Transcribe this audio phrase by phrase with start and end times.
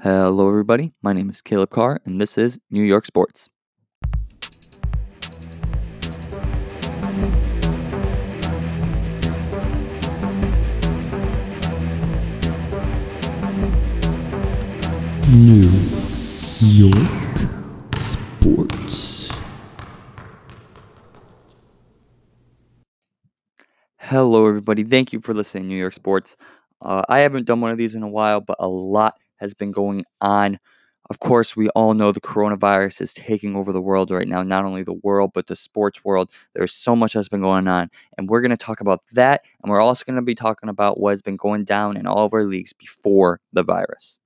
[0.00, 0.92] Hello, everybody.
[1.02, 3.48] My name is Caleb Carr, and this is New York Sports.
[15.32, 15.68] New
[16.60, 16.94] York
[17.96, 19.32] Sports.
[23.96, 24.84] Hello, everybody.
[24.84, 26.36] Thank you for listening New York Sports.
[26.80, 29.72] Uh, I haven't done one of these in a while, but a lot has been
[29.72, 30.58] going on.
[31.10, 34.66] Of course, we all know the coronavirus is taking over the world right now, not
[34.66, 36.30] only the world, but the sports world.
[36.54, 37.88] There's so much that's been going on,
[38.18, 39.42] and we're going to talk about that.
[39.62, 42.26] And we're also going to be talking about what has been going down in all
[42.26, 44.20] of our leagues before the virus.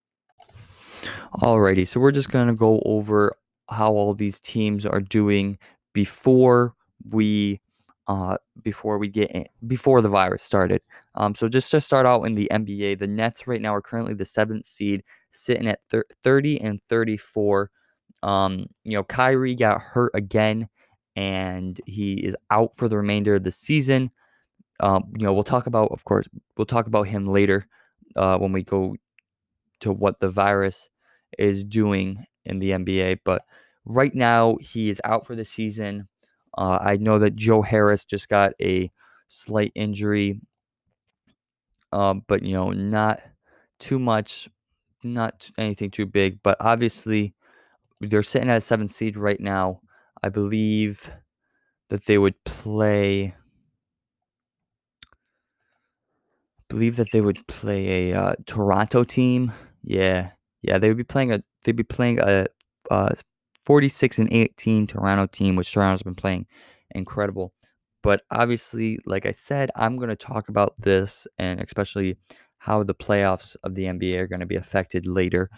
[1.34, 3.36] Alrighty, so we're just going to go over
[3.70, 5.58] how all these teams are doing
[5.92, 6.74] before
[7.10, 7.60] we
[8.08, 10.82] uh, before we get in, before the virus started.
[11.14, 14.14] Um, so just to start out in the NBA, the Nets right now are currently
[14.14, 17.70] the seventh seed, sitting at thir- 30 and 34.
[18.22, 20.68] Um, you know, Kyrie got hurt again,
[21.16, 24.10] and he is out for the remainder of the season.
[24.80, 27.66] Um, you know, we'll talk about, of course, we'll talk about him later
[28.16, 28.96] uh, when we go
[29.80, 30.88] to what the virus
[31.38, 33.20] is doing in the NBA.
[33.24, 33.42] But
[33.84, 36.08] right now, he is out for the season.
[36.56, 38.90] Uh, I know that Joe Harris just got a
[39.28, 40.40] slight injury,
[41.92, 43.20] um, but you know, not
[43.78, 44.48] too much,
[45.02, 46.42] not anything too big.
[46.42, 47.34] But obviously,
[48.00, 49.80] they're sitting at a seventh seed right now.
[50.22, 51.10] I believe
[51.88, 53.34] that they would play.
[56.72, 59.52] believe that they would play a uh, Toronto team.
[59.84, 60.30] Yeah,
[60.62, 62.46] yeah, they would be playing a they'd be playing a,
[62.90, 63.14] a
[63.66, 66.46] 46 and 18 Toronto team, which Toronto's been playing
[66.94, 67.52] incredible.
[68.02, 72.16] But obviously, like I said, I'm going to talk about this and especially
[72.58, 75.50] how the playoffs of the NBA are going to be affected later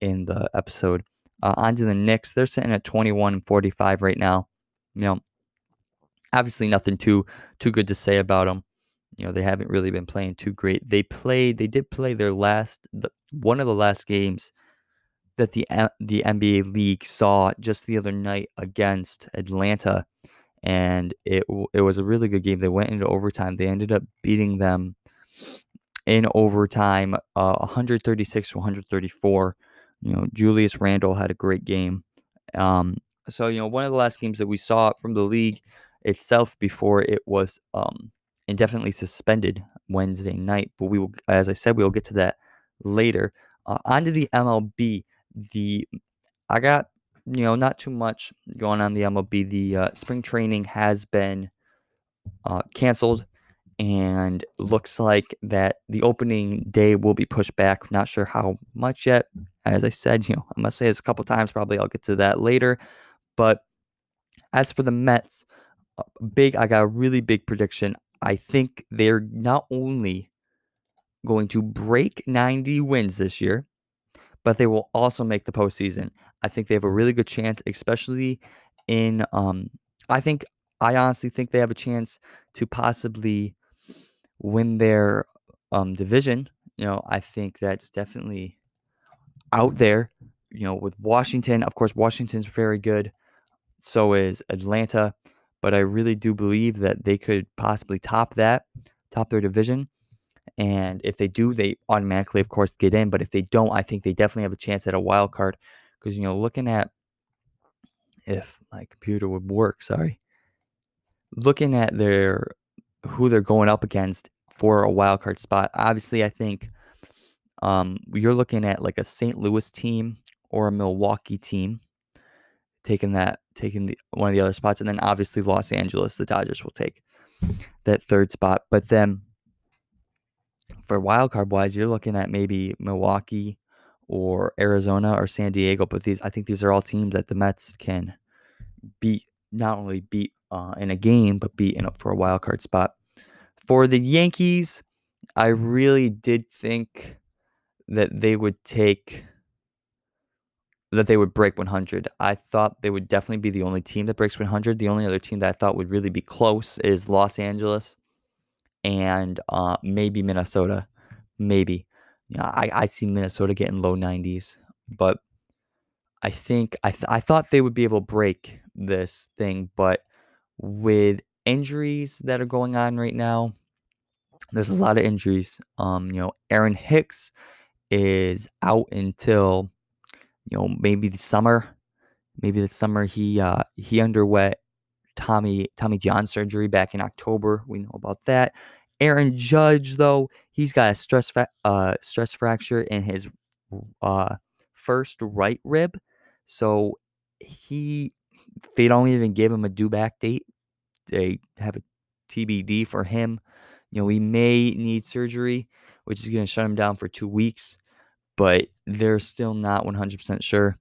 [0.00, 1.02] in the episode.
[1.42, 2.34] Uh, on to the Knicks.
[2.34, 4.46] They're sitting at 21 and 45 right now.
[4.94, 5.20] You know,
[6.32, 7.24] obviously nothing too
[7.58, 8.62] too good to say about them.
[9.16, 10.88] You know, they haven't really been playing too great.
[10.88, 11.58] They played.
[11.58, 14.52] They did play their last the, one of the last games
[15.40, 15.66] that the
[16.00, 20.06] the NBA league saw just the other night against Atlanta,
[20.62, 22.60] and it it was a really good game.
[22.60, 23.54] They went into overtime.
[23.54, 24.94] They ended up beating them
[26.06, 29.56] in overtime, uh, 136 to 134.
[30.02, 32.04] You know, Julius Randle had a great game.
[32.54, 32.96] Um,
[33.28, 35.60] so you know, one of the last games that we saw from the league
[36.02, 38.10] itself before it was um,
[38.48, 40.70] indefinitely suspended Wednesday night.
[40.78, 42.36] But we will, as I said, we will get to that
[42.84, 43.32] later.
[43.66, 45.04] Uh, on to the MLB.
[45.34, 45.86] The
[46.48, 46.86] I got
[47.26, 49.48] you know not too much going on the MLB.
[49.48, 51.50] The uh, spring training has been
[52.44, 53.24] uh, canceled,
[53.78, 57.90] and looks like that the opening day will be pushed back.
[57.90, 59.26] Not sure how much yet.
[59.64, 61.52] As I said, you know, I must say this a couple times.
[61.52, 62.78] Probably I'll get to that later.
[63.36, 63.60] But
[64.52, 65.46] as for the Mets,
[65.98, 66.02] uh,
[66.34, 67.94] big, I got a really big prediction.
[68.22, 70.30] I think they're not only
[71.26, 73.66] going to break 90 wins this year,
[74.44, 76.10] but they will also make the postseason.
[76.42, 78.40] I think they have a really good chance, especially
[78.86, 79.24] in.
[79.32, 79.70] Um,
[80.08, 80.44] I think
[80.80, 82.18] I honestly think they have a chance
[82.54, 83.54] to possibly
[84.40, 85.26] win their
[85.72, 86.48] um, division.
[86.76, 88.58] You know, I think that's definitely
[89.52, 90.10] out there.
[90.50, 93.12] You know, with Washington, of course, Washington's very good.
[93.80, 95.14] So is Atlanta
[95.62, 98.64] but I really do believe that they could possibly top that,
[99.10, 99.88] top their division.
[100.58, 103.10] And if they do, they automatically, of course, get in.
[103.10, 105.56] But if they don't, I think they definitely have a chance at a wild card.
[105.98, 106.90] Because, you know, looking at
[108.26, 110.18] if my computer would work, sorry,
[111.36, 112.48] looking at their
[113.06, 116.70] who they're going up against for a wild card spot, obviously, I think
[117.62, 119.38] um, you're looking at like a St.
[119.38, 120.16] Louis team
[120.50, 121.80] or a Milwaukee team
[122.82, 126.24] taking that taking the one of the other spots, and then obviously Los Angeles, the
[126.24, 127.02] Dodgers will take
[127.84, 128.62] that third spot.
[128.70, 129.20] But then
[130.86, 133.58] for wild card wise, you're looking at maybe Milwaukee
[134.08, 135.86] or Arizona or San Diego.
[135.86, 138.14] But these, I think these are all teams that the Mets can
[139.00, 142.42] beat, not only beat uh, in a game, but beat in a, for a wild
[142.42, 142.94] card spot.
[143.64, 144.82] For the Yankees,
[145.36, 147.16] I really did think
[147.88, 149.24] that they would take
[150.92, 152.08] that they would break 100.
[152.18, 154.78] I thought they would definitely be the only team that breaks 100.
[154.78, 157.94] The only other team that I thought would really be close is Los Angeles
[158.84, 160.86] and uh, maybe Minnesota.
[161.38, 161.86] Maybe.
[162.28, 164.56] Yeah, I, I see Minnesota getting low 90s,
[164.88, 165.18] but
[166.22, 170.02] I think I, th- I thought they would be able to break this thing, but
[170.58, 173.54] with injuries that are going on right now,
[174.52, 175.60] there's a lot of injuries.
[175.78, 177.32] Um, you know, Aaron Hicks
[177.90, 179.70] is out until
[180.46, 181.68] you know maybe the summer.
[182.40, 184.54] Maybe the summer he uh, he underwent
[185.20, 187.62] Tommy Tommy John surgery back in October.
[187.66, 188.52] We know about that.
[189.00, 193.28] Aaron Judge though he's got a stress fa- uh, stress fracture in his
[194.02, 194.36] uh,
[194.74, 195.98] first right rib,
[196.46, 196.98] so
[197.38, 198.12] he
[198.76, 200.44] they don't even give him a due back date.
[201.08, 201.82] They have a
[202.30, 203.40] TBD for him.
[203.90, 205.68] You know, he may need surgery,
[206.04, 207.76] which is going to shut him down for two weeks,
[208.36, 210.78] but they're still not 100% sure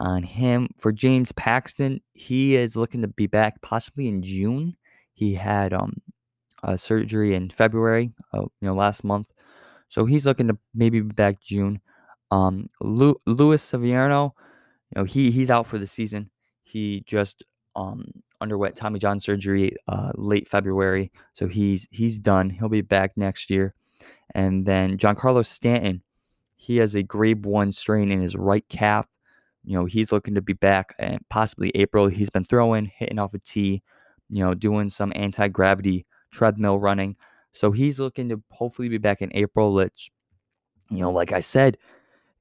[0.00, 0.68] on him.
[0.78, 4.76] For James Paxton, he is looking to be back possibly in June.
[5.14, 5.94] He had um
[6.62, 9.28] a surgery in February, uh, you know, last month.
[9.88, 11.80] So he's looking to maybe be back June.
[12.30, 14.34] Um, Lu- Luis Severino,
[14.90, 16.30] you know, he he's out for the season.
[16.64, 17.44] He just
[17.76, 18.04] um
[18.40, 22.50] underwent Tommy John surgery uh, late February, so he's he's done.
[22.50, 23.74] He'll be back next year.
[24.34, 26.02] And then Giancarlo Stanton,
[26.56, 29.06] he has a grade one strain in his right calf.
[29.70, 32.08] You know, he's looking to be back and possibly April.
[32.08, 33.84] He's been throwing, hitting off a tee,
[34.28, 37.14] you know, doing some anti gravity treadmill running.
[37.52, 39.72] So he's looking to hopefully be back in April.
[39.72, 40.10] Which,
[40.90, 41.78] you know, like I said,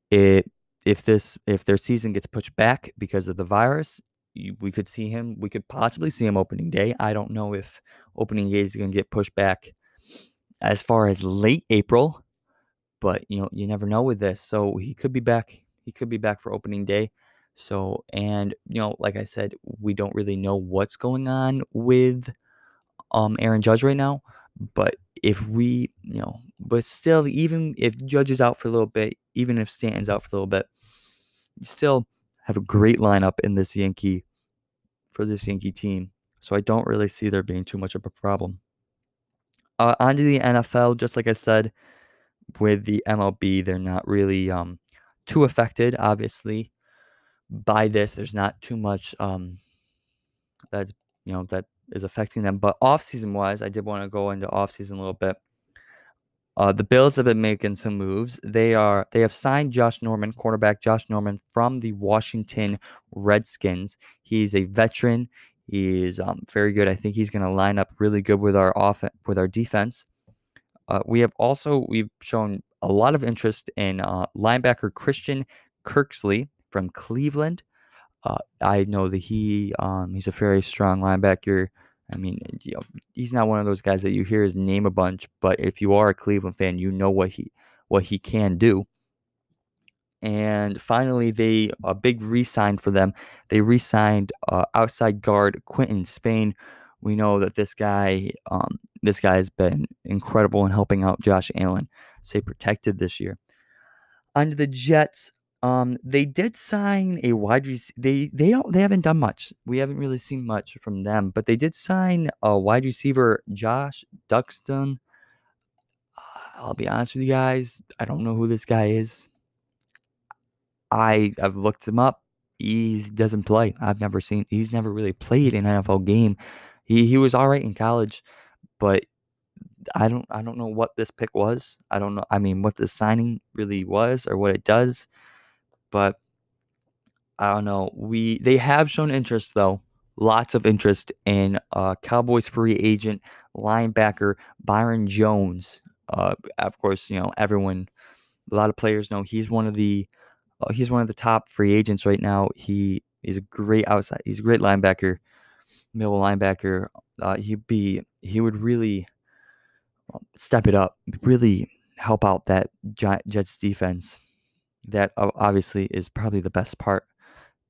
[0.10, 0.50] it
[0.88, 4.02] if this if their season gets pushed back because of the virus,
[4.34, 5.36] you, we could see him.
[5.40, 6.96] We could possibly see him opening day.
[7.00, 7.80] I don't know if
[8.16, 9.72] opening day is going to get pushed back
[10.64, 12.26] as far as late April,
[13.00, 14.42] but you know you never know with this.
[14.42, 15.62] So he could be back.
[15.90, 17.10] He could be back for opening day.
[17.56, 22.32] So and you know, like I said, we don't really know what's going on with
[23.12, 24.22] um Aaron Judge right now.
[24.76, 28.86] But if we, you know, but still, even if Judge is out for a little
[28.86, 30.68] bit, even if Stanton's out for a little bit,
[31.64, 32.06] still
[32.44, 34.26] have a great lineup in this Yankee
[35.12, 36.12] for this Yankee team.
[36.40, 38.60] So I don't really see there being too much of a problem.
[39.80, 41.72] Uh, onto the NFL, just like I said,
[42.60, 44.78] with the MLB, they're not really um,
[45.30, 46.72] too affected, obviously,
[47.50, 48.12] by this.
[48.12, 49.60] There's not too much um,
[50.72, 50.92] that's
[51.26, 52.58] you know that is affecting them.
[52.58, 55.38] But off season wise, I did want to go into off season a little bit.
[56.58, 58.40] Uh, the Bills have been making some moves.
[58.44, 62.80] They are they have signed Josh Norman, quarterback Josh Norman from the Washington
[63.12, 63.98] Redskins.
[64.24, 65.30] He's a veteran.
[65.68, 66.88] He's um, very good.
[66.88, 70.06] I think he's going to line up really good with our off with our defense.
[70.88, 75.46] Uh, we have also we've shown a lot of interest in uh, linebacker Christian
[75.86, 77.64] Kirksey from Cleveland.
[78.24, 81.68] Uh, I know that he um, he's a very strong linebacker.
[82.14, 82.82] I mean, you know,
[83.14, 85.80] he's not one of those guys that you hear his name a bunch, but if
[85.82, 87.52] you are a Cleveland fan, you know what he
[87.88, 88.86] what he can do.
[90.22, 93.14] And finally, they a big re-sign for them.
[93.50, 96.56] They re-signed uh, outside guard Quinton Spain.
[97.02, 101.52] We know that this guy, um, this guy has been incredible in helping out Josh
[101.56, 101.88] Allen
[102.22, 103.38] stay protected this year.
[104.36, 105.32] Under the Jets,
[105.62, 107.96] um, they did sign a wide receiver.
[107.98, 109.54] They they don't they haven't done much.
[109.66, 114.06] We haven't really seen much from them, but they did sign a wide receiver, Josh
[114.30, 114.98] Doctson.
[116.56, 117.82] I'll be honest with you guys.
[118.00, 119.30] I don't know who this guy is.
[120.92, 122.22] I I've looked him up.
[122.58, 123.74] He doesn't play.
[123.82, 124.46] I've never seen.
[124.50, 126.38] He's never really played an NFL game.
[126.90, 128.24] He he was all right in college,
[128.80, 129.06] but
[129.96, 131.78] I don't I don't know what this pick was.
[131.92, 132.26] I don't know.
[132.32, 135.08] I mean, what the signing really was or what it does,
[135.92, 136.18] but
[137.38, 137.92] I don't know.
[137.96, 139.82] We they have shown interest though.
[140.18, 143.22] Lots of interest in uh, Cowboys free agent
[143.56, 145.82] linebacker Byron Jones.
[146.10, 147.88] Uh, of course, you know everyone.
[148.52, 150.08] A lot of players know he's one of the
[150.62, 152.50] uh, he's one of the top free agents right now.
[152.56, 154.22] He is a great outside.
[154.26, 155.18] He's a great linebacker,
[155.94, 156.88] middle linebacker.
[157.22, 159.08] Uh, he'd be he would really
[160.14, 164.18] um, step it up, really help out that Jets defense.
[164.88, 167.06] That obviously is probably the best part,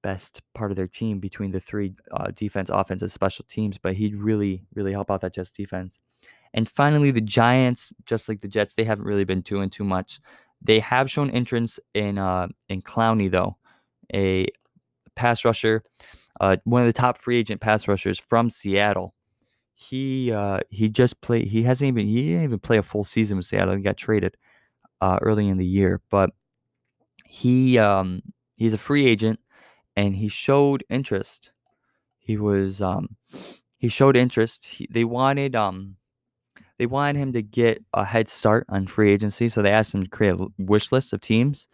[0.03, 3.77] best part of their team between the three uh, defense, offense, and special teams.
[3.77, 5.99] But he'd really, really help out that Jets defense.
[6.53, 10.19] And finally, the Giants, just like the Jets, they haven't really been doing too much.
[10.61, 13.57] They have shown interest in uh, in Clowney though,
[14.13, 14.47] a
[15.15, 15.83] pass rusher,
[16.39, 19.13] uh, one of the top free agent pass rushers from Seattle.
[19.73, 21.47] He uh, he just played.
[21.47, 23.75] He hasn't even he didn't even play a full season with Seattle.
[23.75, 24.35] He got traded
[25.01, 26.31] uh, early in the year, but
[27.25, 28.21] he um,
[28.57, 29.39] he's a free agent
[29.95, 31.51] and he showed interest.
[32.17, 33.15] He was um,
[33.77, 34.65] he showed interest.
[34.65, 35.95] He, they wanted um,
[36.77, 40.03] they wanted him to get a head start on free agency, so they asked him
[40.03, 41.67] to create a wish list of teams.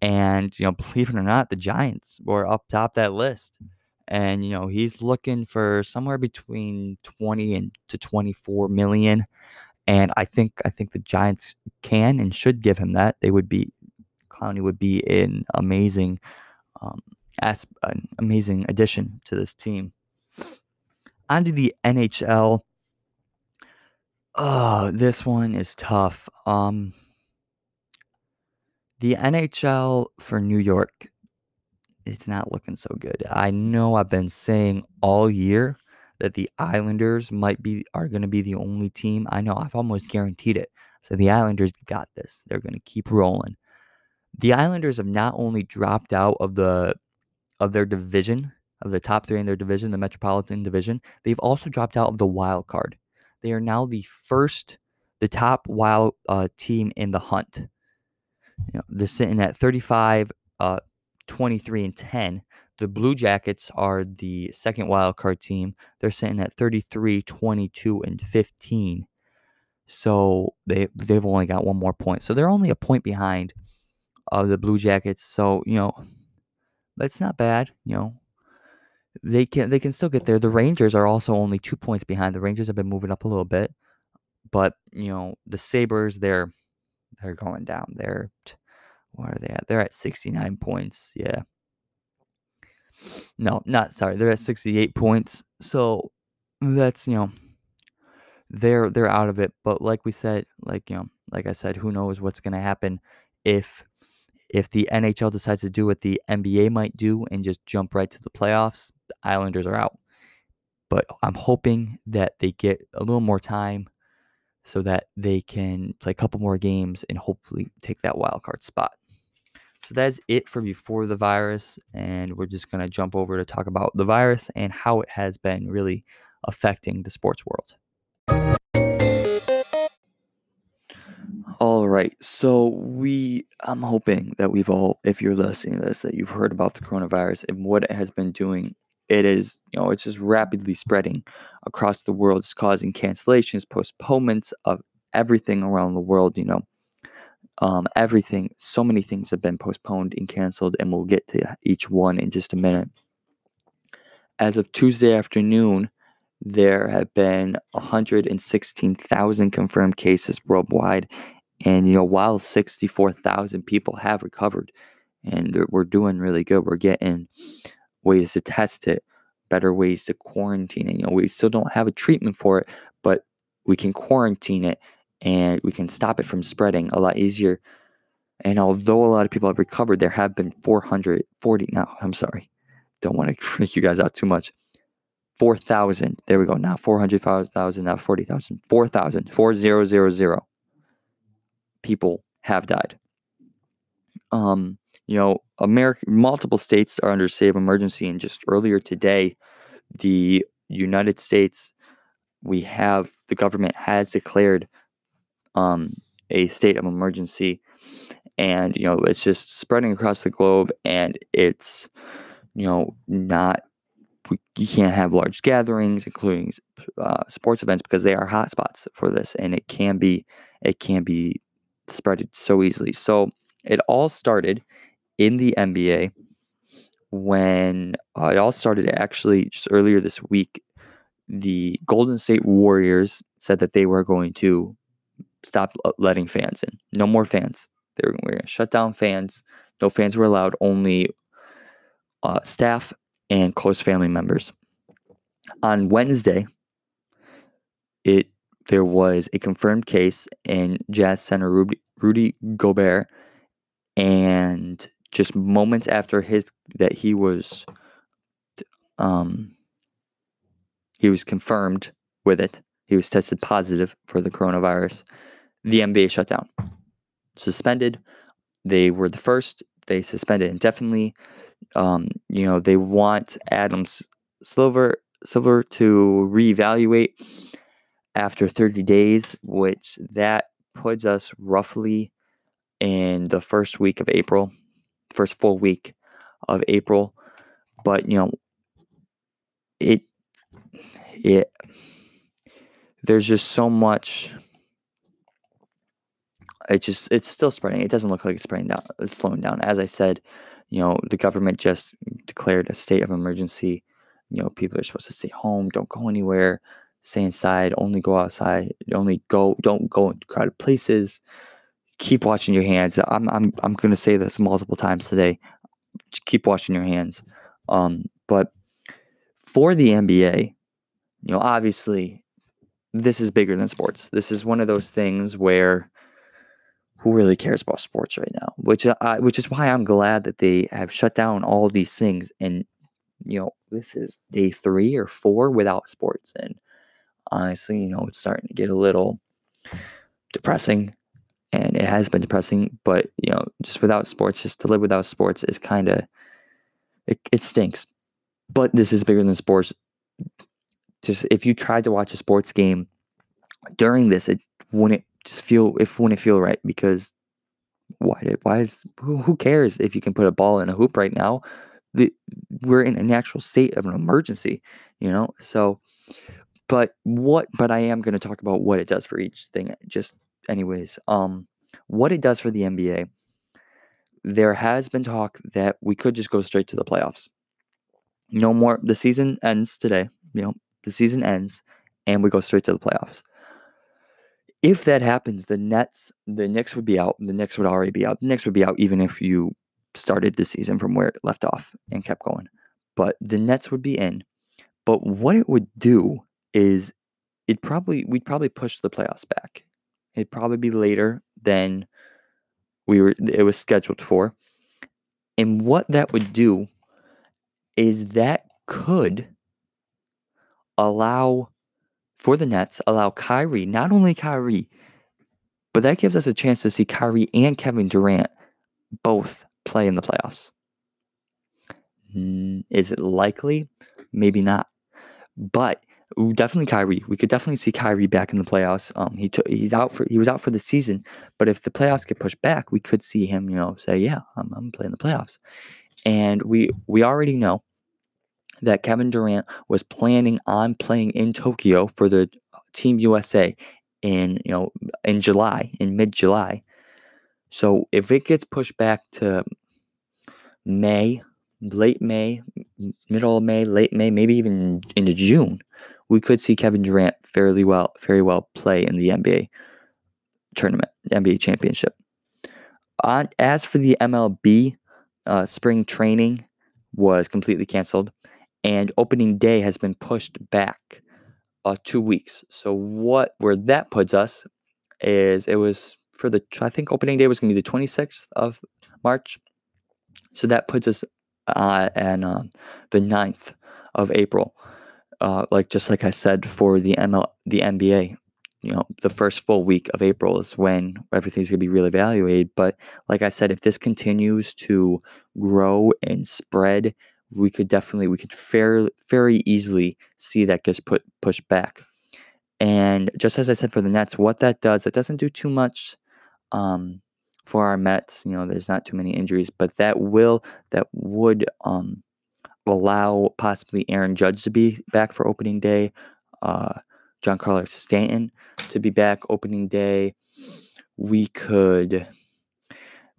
[0.00, 3.58] And you know, believe it or not, the Giants were up top that list.
[4.08, 9.24] And you know, he's looking for somewhere between 20 and to 24 million.
[9.86, 13.16] And I think I think the Giants can and should give him that.
[13.20, 13.72] They would be
[14.28, 16.18] Clowney would be an amazing,
[16.80, 17.00] um,
[17.40, 19.92] as an amazing addition to this team.
[21.28, 22.60] On to the NHL.
[24.34, 26.28] Oh, this one is tough.
[26.46, 26.92] Um,
[29.00, 31.08] the NHL for New York,
[32.06, 33.22] it's not looking so good.
[33.30, 35.76] I know I've been saying all year
[36.20, 39.26] that the Islanders might be are going to be the only team.
[39.30, 40.70] I know I've almost guaranteed it.
[41.02, 42.44] So the Islanders got this.
[42.46, 43.56] They're going to keep rolling.
[44.38, 46.94] The Islanders have not only dropped out of the
[47.60, 51.70] of their division, of the top 3 in their division, the Metropolitan Division, they've also
[51.70, 52.96] dropped out of the wild card.
[53.42, 54.78] They are now the first
[55.20, 57.58] the top wild uh, team in the hunt.
[57.58, 60.80] You know, they're sitting at 35 uh,
[61.26, 62.42] 23 and 10
[62.82, 65.76] the Blue Jackets are the second wild card team.
[66.00, 69.06] They're sitting at 33, 22, and 15.
[69.86, 72.22] So they they've only got one more point.
[72.22, 73.52] So they're only a point behind
[74.32, 75.22] of the Blue Jackets.
[75.22, 75.92] So, you know,
[76.96, 78.14] that's not bad, you know.
[79.22, 80.40] They can they can still get there.
[80.40, 82.34] The Rangers are also only 2 points behind.
[82.34, 83.72] The Rangers have been moving up a little bit.
[84.50, 86.52] But, you know, the Sabres they're
[87.22, 87.92] they're going down.
[87.96, 88.30] They're
[89.12, 89.64] what are they at?
[89.68, 91.12] They're at 69 points.
[91.14, 91.42] Yeah.
[93.38, 94.16] No, not sorry.
[94.16, 95.42] They're at 68 points.
[95.60, 96.10] So
[96.60, 97.30] that's, you know,
[98.50, 99.52] they're they're out of it.
[99.64, 102.60] But like we said, like, you know, like I said, who knows what's going to
[102.60, 103.00] happen
[103.44, 103.84] if
[104.50, 108.10] if the NHL decides to do what the NBA might do and just jump right
[108.10, 109.98] to the playoffs, the Islanders are out.
[110.90, 113.88] But I'm hoping that they get a little more time
[114.64, 118.62] so that they can play a couple more games and hopefully take that wild card
[118.62, 118.92] spot.
[119.84, 121.78] So that's it for before the virus.
[121.92, 125.08] And we're just going to jump over to talk about the virus and how it
[125.10, 126.04] has been really
[126.46, 127.74] affecting the sports world.
[131.58, 132.14] All right.
[132.20, 136.52] So we I'm hoping that we've all if you're listening to this that you've heard
[136.52, 138.74] about the coronavirus and what it has been doing.
[139.08, 141.22] It is, you know, it's just rapidly spreading
[141.66, 142.38] across the world.
[142.38, 144.80] It's causing cancellations, postponements of
[145.12, 146.62] everything around the world, you know.
[147.58, 151.90] Um, everything, so many things have been postponed and canceled, and we'll get to each
[151.90, 152.88] one in just a minute.
[154.38, 155.90] As of Tuesday afternoon,
[156.40, 161.08] there have been 116,000 confirmed cases worldwide,
[161.64, 164.72] and you know, while 64,000 people have recovered,
[165.24, 167.28] and we're doing really good, we're getting
[168.02, 169.04] ways to test it,
[169.50, 170.96] better ways to quarantine it.
[170.96, 172.68] You know, we still don't have a treatment for it,
[173.02, 173.24] but
[173.66, 174.80] we can quarantine it
[175.22, 177.60] and we can stop it from spreading a lot easier.
[178.44, 181.68] And although a lot of people have recovered, there have been 440.
[181.72, 182.50] Now, I'm sorry,
[183.00, 184.52] don't want to freak you guys out too much.
[185.38, 186.20] 4,000.
[186.26, 186.54] There we go.
[186.54, 188.60] Now 400,000, now 40,000.
[188.68, 189.32] 4,000.
[189.32, 190.40] 4,000
[191.82, 192.98] people have died.
[194.30, 199.36] Um, you know, America, multiple states are under state of emergency, and just earlier today,
[199.98, 201.72] the United States,
[202.42, 204.68] we have the government has declared
[205.54, 205.94] um,
[206.30, 207.60] a state of emergency,
[208.38, 211.88] and you know it's just spreading across the globe, and it's
[212.54, 213.62] you know not
[214.56, 216.52] you can't have large gatherings, including
[216.98, 220.24] uh, sports events, because they are hotspots for this, and it can be
[220.62, 221.40] it can be
[221.88, 222.92] spread so easily.
[222.92, 223.30] So
[223.64, 224.62] it all started
[225.18, 226.12] in the NBA
[227.10, 230.62] when uh, it all started actually just earlier this week.
[231.28, 234.76] The Golden State Warriors said that they were going to
[235.44, 236.78] stop letting fans in.
[236.92, 237.68] No more fans.
[237.96, 239.42] They were, going to shut down fans.
[239.80, 240.54] No fans were allowed.
[240.60, 241.10] Only
[242.22, 242.92] uh, staff
[243.30, 244.52] and close family members.
[245.62, 246.46] On Wednesday,
[248.04, 248.28] it
[248.68, 253.08] there was a confirmed case in Jazz center Rudy, Rudy Gobert,
[253.96, 257.66] and just moments after his that he was
[258.98, 259.52] um
[260.98, 261.90] he was confirmed
[262.24, 262.62] with it.
[262.86, 265.02] He was tested positive for the coronavirus
[265.64, 266.48] the NBA shut down,
[267.34, 267.98] suspended.
[268.64, 269.62] They were the first.
[269.86, 271.14] They suspended indefinitely.
[271.74, 274.06] Um, you know, they want Adams
[274.42, 277.10] Silver Silver to reevaluate
[278.14, 282.12] after 30 days, which that puts us roughly
[282.80, 284.50] in the first week of April,
[285.14, 285.94] first full week
[286.48, 287.14] of April.
[287.84, 288.32] But you know,
[289.80, 290.02] it
[291.14, 291.52] it
[293.04, 294.32] there's just so much
[296.70, 297.80] it just it's still spreading.
[297.82, 298.82] It doesn't look like it's spreading down.
[299.00, 299.60] It's slowing down.
[299.62, 300.20] As I said,
[300.70, 301.94] you know, the government just
[302.26, 303.82] declared a state of emergency.
[304.30, 306.60] You know, people are supposed to stay home, don't go anywhere,
[307.02, 311.20] stay inside, only go outside, only go don't go into crowded places.
[311.98, 312.98] keep washing your hands.
[313.08, 315.38] I'm I'm I'm going to say this multiple times today.
[316.10, 317.22] Just keep washing your hands.
[317.68, 318.52] Um, but
[319.38, 320.54] for the NBA,
[321.22, 322.24] you know, obviously,
[322.94, 324.08] this is bigger than sports.
[324.10, 325.90] This is one of those things where
[327.02, 328.54] who really cares about sports right now?
[328.56, 332.30] Which uh, which is why I'm glad that they have shut down all these things.
[332.40, 332.64] And
[333.24, 336.54] you know, this is day three or four without sports, and
[337.32, 339.20] honestly, you know, it's starting to get a little
[340.32, 340.94] depressing.
[341.54, 345.04] And it has been depressing, but you know, just without sports, just to live without
[345.04, 346.02] sports is kind of
[347.06, 347.86] it, it stinks.
[348.48, 349.74] But this is bigger than sports.
[351.02, 352.86] Just if you tried to watch a sports game
[353.76, 354.40] during this, it
[354.70, 357.12] wouldn't just feel if when it feel right because
[357.98, 360.74] why did why is who, who cares if you can put a ball in a
[360.74, 361.42] hoop right now?
[361.94, 362.12] The,
[362.62, 364.62] we're in a natural state of an emergency,
[365.00, 365.28] you know.
[365.40, 365.78] So,
[366.68, 367.48] but what?
[367.58, 369.74] But I am going to talk about what it does for each thing.
[369.86, 370.14] Just
[370.48, 371.46] anyways, um,
[371.88, 373.08] what it does for the NBA.
[374.24, 377.28] There has been talk that we could just go straight to the playoffs.
[378.30, 378.78] No more.
[378.82, 380.08] The season ends today.
[380.32, 381.62] You know, the season ends,
[382.06, 383.22] and we go straight to the playoffs
[384.62, 387.16] if that happens, the Nets, the Knicks would be out.
[387.18, 388.20] The Knicks would already be out.
[388.20, 389.54] The Knicks would be out even if you
[389.94, 392.48] started the season from where it left off and kept going.
[392.96, 394.22] But the Nets would be in.
[394.84, 396.22] But what it would do
[396.54, 396.92] is
[397.48, 399.64] it probably we'd probably push the playoffs back.
[400.14, 401.86] It'd probably be later than
[402.86, 404.34] we were it was scheduled for.
[405.38, 406.68] And what that would do
[407.76, 409.26] is that could
[410.78, 411.48] allow
[412.22, 414.68] for the Nets allow Kyrie, not only Kyrie,
[415.74, 418.28] but that gives us a chance to see Kyrie and Kevin Durant
[419.02, 420.52] both play in the playoffs.
[422.70, 423.68] Is it likely?
[424.12, 424.68] Maybe not.
[425.36, 425.82] But
[426.34, 427.02] definitely Kyrie.
[427.08, 428.92] We could definitely see Kyrie back in the playoffs.
[428.94, 431.02] Um, he took he's out for he was out for the season,
[431.38, 434.20] but if the playoffs get pushed back, we could see him, you know, say, "Yeah,
[434.36, 435.38] I'm, I'm playing the playoffs."
[436.04, 437.64] And we we already know
[438.62, 442.28] that Kevin Durant was planning on playing in Tokyo for the
[442.72, 443.54] Team USA
[444.02, 444.72] in you know
[445.04, 446.62] in July, in mid July.
[447.50, 449.44] So if it gets pushed back to
[450.64, 451.22] May,
[451.60, 452.42] late May,
[453.10, 455.60] middle of May, late May, maybe even into June,
[456.08, 459.48] we could see Kevin Durant fairly well, very well play in the NBA
[460.54, 461.94] tournament, NBA championship.
[463.04, 464.76] On, as for the MLB,
[465.26, 466.44] uh, spring training
[466.94, 468.12] was completely canceled
[468.64, 471.02] and opening day has been pushed back
[471.64, 472.44] uh, two weeks.
[472.48, 474.46] So what where that puts us
[475.00, 478.26] is it was for the I think opening day was going to be the 26th
[478.36, 478.60] of
[479.04, 479.38] March.
[480.34, 481.04] So that puts us
[481.48, 482.42] uh, and uh,
[482.90, 483.52] the 9th
[483.94, 484.54] of April.
[485.20, 488.16] Uh, like just like I said for the ML the NBA,
[488.62, 491.88] you know, the first full week of April is when everything's going to be really
[491.88, 492.50] evaluated.
[492.56, 492.76] But
[493.08, 495.00] like I said, if this continues to
[495.38, 496.94] grow and spread
[497.34, 501.82] we could definitely we could fairly very easily see that gets put pushed back.
[502.60, 505.50] And just as I said for the Nets, what that does, it doesn't do too
[505.50, 505.96] much
[506.52, 507.00] um,
[507.44, 508.24] for our Mets.
[508.24, 512.02] You know, there's not too many injuries, but that will that would um,
[512.66, 515.92] allow possibly Aaron Judge to be back for opening day,
[516.42, 516.74] uh,
[517.22, 518.30] Carlos Stanton
[518.68, 520.14] to be back opening day.
[520.96, 522.06] We could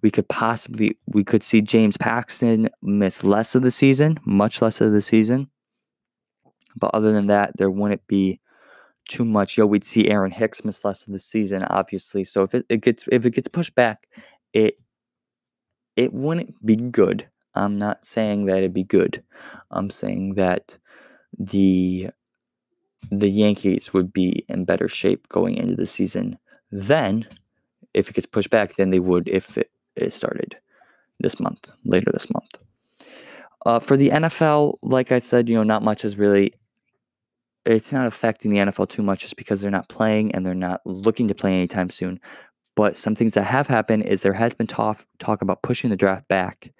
[0.03, 4.81] we could possibly we could see James Paxton miss less of the season, much less
[4.81, 5.47] of the season.
[6.75, 8.39] But other than that, there wouldn't be
[9.07, 9.57] too much.
[9.57, 12.25] Yo, we'd see Aaron Hicks miss less of the season, obviously.
[12.25, 14.07] So if it, it gets if it gets pushed back,
[14.51, 14.77] it
[15.95, 17.27] it wouldn't be good.
[17.55, 19.23] I'm not saying that it'd be good.
[19.71, 20.77] I'm saying that
[21.39, 22.09] the
[23.09, 26.37] the Yankees would be in better shape going into the season.
[26.71, 27.25] Then,
[27.93, 30.57] if it gets pushed back, than they would if it it started
[31.19, 32.57] this month, later this month.
[33.65, 36.53] Uh, for the NFL, like I said, you know, not much is really.
[37.65, 40.81] It's not affecting the NFL too much just because they're not playing and they're not
[40.85, 42.19] looking to play anytime soon.
[42.75, 45.95] But some things that have happened is there has been talk talk about pushing the
[45.95, 46.73] draft back.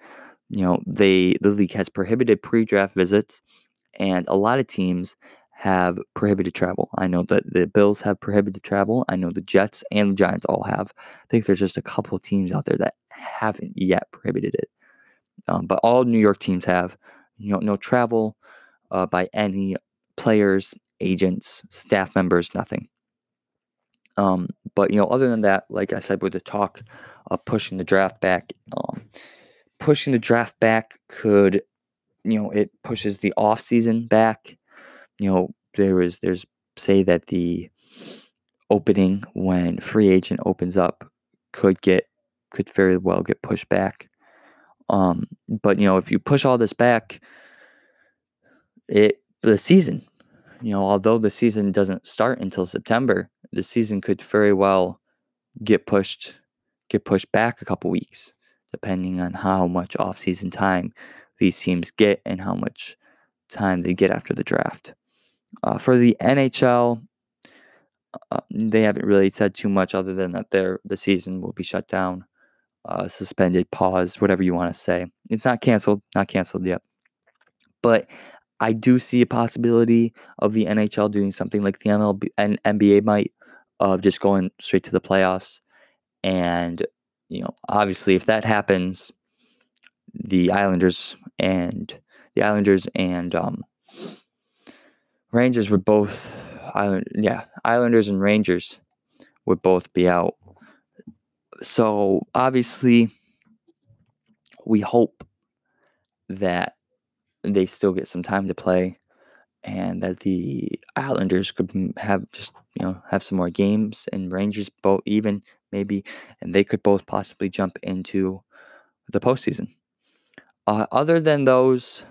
[0.50, 3.40] You know, they the league has prohibited pre-draft visits,
[3.98, 5.16] and a lot of teams
[5.54, 6.90] have prohibited travel.
[6.98, 9.04] I know that the Bills have prohibited travel.
[9.08, 10.92] I know the Jets and the Giants all have.
[10.98, 14.68] I think there's just a couple teams out there that haven't yet prohibited it.
[15.48, 16.96] Um, but all New York teams have.
[17.36, 18.36] You know, no travel
[18.92, 19.76] uh, by any
[20.16, 22.88] players, agents, staff members, nothing.
[24.16, 26.82] Um, but you know, other than that, like I said, with the talk
[27.30, 29.02] of pushing the draft back, um,
[29.80, 31.62] pushing the draft back could,
[32.22, 34.56] you know, it pushes the off season back.
[35.18, 36.46] You know, there is there's
[36.76, 37.70] say that the
[38.70, 41.10] opening when free agent opens up
[41.52, 42.08] could get
[42.50, 44.08] could very well get pushed back.
[44.88, 45.26] Um,
[45.62, 47.20] but you know, if you push all this back,
[48.88, 50.02] it the season,
[50.62, 55.00] you know, although the season doesn't start until September, the season could very well
[55.62, 56.34] get pushed
[56.90, 58.34] get pushed back a couple weeks,
[58.72, 60.92] depending on how much off-season time
[61.38, 62.96] these teams get and how much
[63.48, 64.94] time they get after the draft.
[65.62, 67.02] Uh, for the NHL,
[68.30, 71.62] uh, they haven't really said too much other than that their the season will be
[71.62, 72.24] shut down,
[72.86, 75.06] uh, suspended, paused, whatever you want to say.
[75.30, 76.82] It's not canceled, not canceled yet.
[77.82, 78.10] But
[78.60, 83.04] I do see a possibility of the NHL doing something like the MLB and NBA
[83.04, 83.32] might,
[83.80, 85.60] of just going straight to the playoffs.
[86.22, 86.84] And
[87.28, 89.12] you know, obviously, if that happens,
[90.14, 91.94] the Islanders and
[92.34, 93.64] the Islanders and um,
[95.34, 96.32] Rangers would both,
[96.74, 98.80] Island, yeah, Islanders and Rangers
[99.46, 100.36] would both be out.
[101.62, 103.10] So obviously,
[104.64, 105.24] we hope
[106.28, 106.76] that
[107.42, 108.98] they still get some time to play
[109.64, 114.70] and that the Islanders could have just you know have some more games and Rangers
[114.82, 115.42] both even
[115.72, 116.04] maybe
[116.40, 118.40] and they could both possibly jump into
[119.10, 119.68] the postseason.
[120.66, 122.04] Uh, other than those,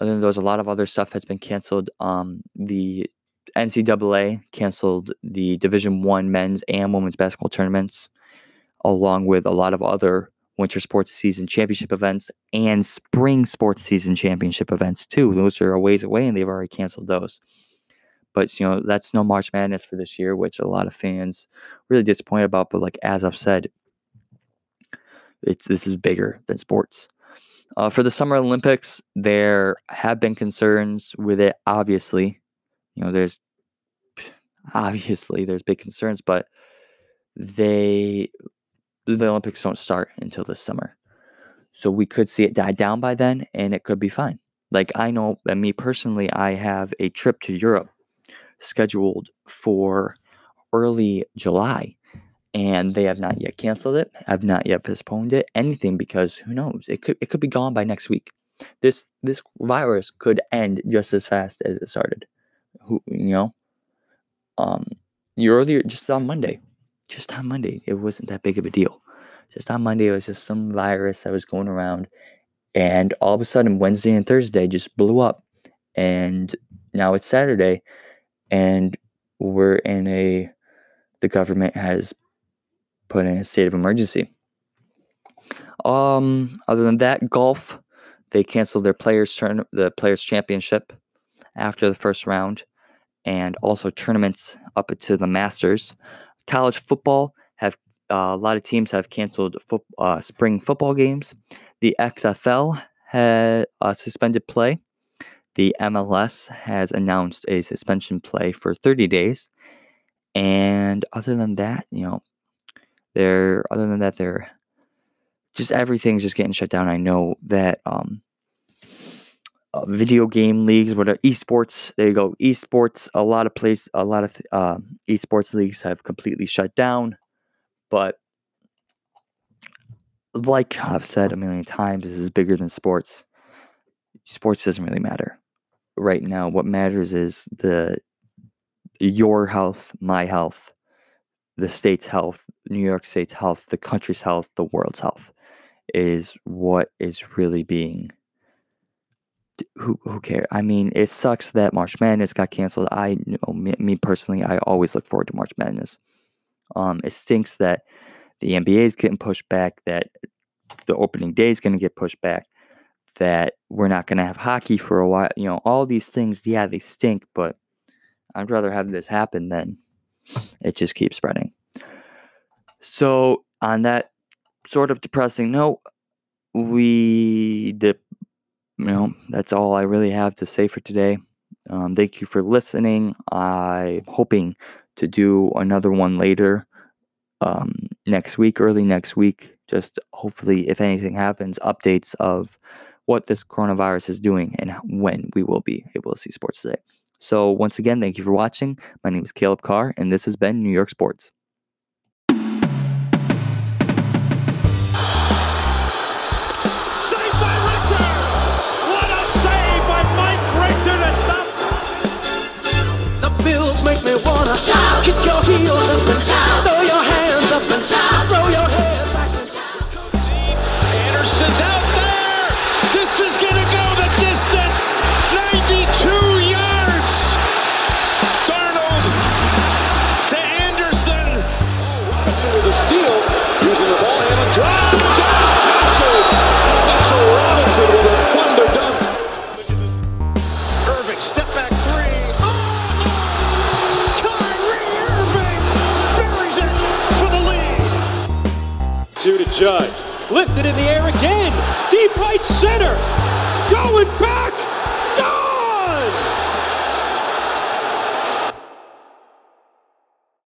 [0.00, 1.90] other than those, a lot of other stuff has been canceled.
[2.00, 3.08] Um, the
[3.56, 8.08] NCAA canceled the Division One men's and women's basketball tournaments,
[8.84, 14.14] along with a lot of other winter sports season championship events and spring sports season
[14.14, 15.34] championship events too.
[15.34, 17.40] Those are a ways away, and they've already canceled those.
[18.32, 21.48] But you know that's no March Madness for this year, which a lot of fans
[21.88, 22.70] really disappointed about.
[22.70, 23.68] But like as I've said,
[25.42, 27.08] it's this is bigger than sports.
[27.76, 31.56] Uh, for the Summer Olympics, there have been concerns with it.
[31.66, 32.40] Obviously,
[32.94, 33.38] you know, there's
[34.74, 36.46] obviously there's big concerns, but
[37.36, 38.30] they
[39.06, 40.96] the Olympics don't start until this summer,
[41.72, 44.38] so we could see it die down by then, and it could be fine.
[44.70, 47.90] Like I know, and me personally, I have a trip to Europe
[48.58, 50.16] scheduled for
[50.72, 51.96] early July
[52.56, 56.54] and they have not yet canceled it, have not yet postponed it, anything because who
[56.54, 56.86] knows?
[56.88, 58.30] It could it could be gone by next week.
[58.80, 62.24] This this virus could end just as fast as it started.
[62.80, 63.54] Who you know?
[64.56, 64.86] Um,
[65.38, 66.58] earlier just on Monday,
[67.10, 69.02] just on Monday, it wasn't that big of a deal.
[69.52, 72.08] Just on Monday, it was just some virus that was going around,
[72.74, 75.44] and all of a sudden Wednesday and Thursday just blew up,
[75.94, 76.56] and
[76.94, 77.82] now it's Saturday,
[78.50, 78.96] and
[79.40, 80.50] we're in a
[81.20, 82.14] the government has
[83.08, 84.30] put in a state of emergency.
[85.84, 87.80] Um, other than that, golf,
[88.30, 90.92] they canceled their players turn the players championship
[91.54, 92.64] after the first round,
[93.24, 95.94] and also tournaments up to the Masters.
[96.46, 97.76] College football have
[98.10, 101.34] uh, a lot of teams have canceled fo- uh, spring football games.
[101.80, 104.80] The XFL had uh, suspended play.
[105.54, 109.50] The MLS has announced a suspension play for 30 days.
[110.34, 112.22] And other than that, you know,
[113.16, 114.50] they're other than that, they're
[115.54, 116.86] just everything's just getting shut down.
[116.86, 118.20] I know that um,
[119.72, 123.08] uh, video game leagues, whatever esports, there you go, esports.
[123.14, 124.76] A lot of place, a lot of uh,
[125.08, 127.16] esports leagues have completely shut down.
[127.90, 128.18] But
[130.34, 133.24] like I've said a million times, this is bigger than sports.
[134.24, 135.40] Sports doesn't really matter
[135.96, 136.50] right now.
[136.50, 137.96] What matters is the
[139.00, 140.74] your health, my health,
[141.56, 145.32] the state's health, New York State's health, the country's health, the world's health
[145.94, 148.10] is what is really being
[149.76, 150.46] who who cares?
[150.50, 152.88] I mean, it sucks that March Madness got canceled.
[152.92, 155.98] I know me, me, personally, I always look forward to March Madness.
[156.74, 157.82] Um, it stinks that
[158.40, 159.80] the NBA is getting pushed back.
[159.86, 160.10] That
[160.86, 162.48] the opening day is going to get pushed back.
[163.18, 165.30] That we're not going to have hockey for a while.
[165.36, 166.46] You know, all these things.
[166.46, 167.56] Yeah, they stink, but
[168.34, 169.78] I'd rather have this happen than
[170.60, 171.52] it just keeps spreading.
[172.80, 174.10] So, on that
[174.66, 175.80] sort of depressing note,
[176.54, 178.02] we dip.
[178.78, 181.18] You know, that's all I really have to say for today.
[181.70, 183.16] Um, thank you for listening.
[183.32, 184.54] I'm hoping
[184.96, 186.66] to do another one later
[187.40, 187.72] um,
[188.06, 189.56] next week, early next week.
[189.68, 192.58] Just hopefully, if anything happens, updates of
[193.06, 196.76] what this coronavirus is doing and when we will be able to see sports today.
[197.18, 198.78] So, once again, thank you for watching.
[199.02, 201.32] My name is Caleb Carr, and this has been New York Sports.
[213.86, 215.04] make me wanna shout.
[215.04, 215.35] Kick your
[249.66, 249.90] Judge.
[250.30, 251.50] Lifted in the air again.
[251.90, 252.94] Deep right center.
[253.68, 254.35] Going back.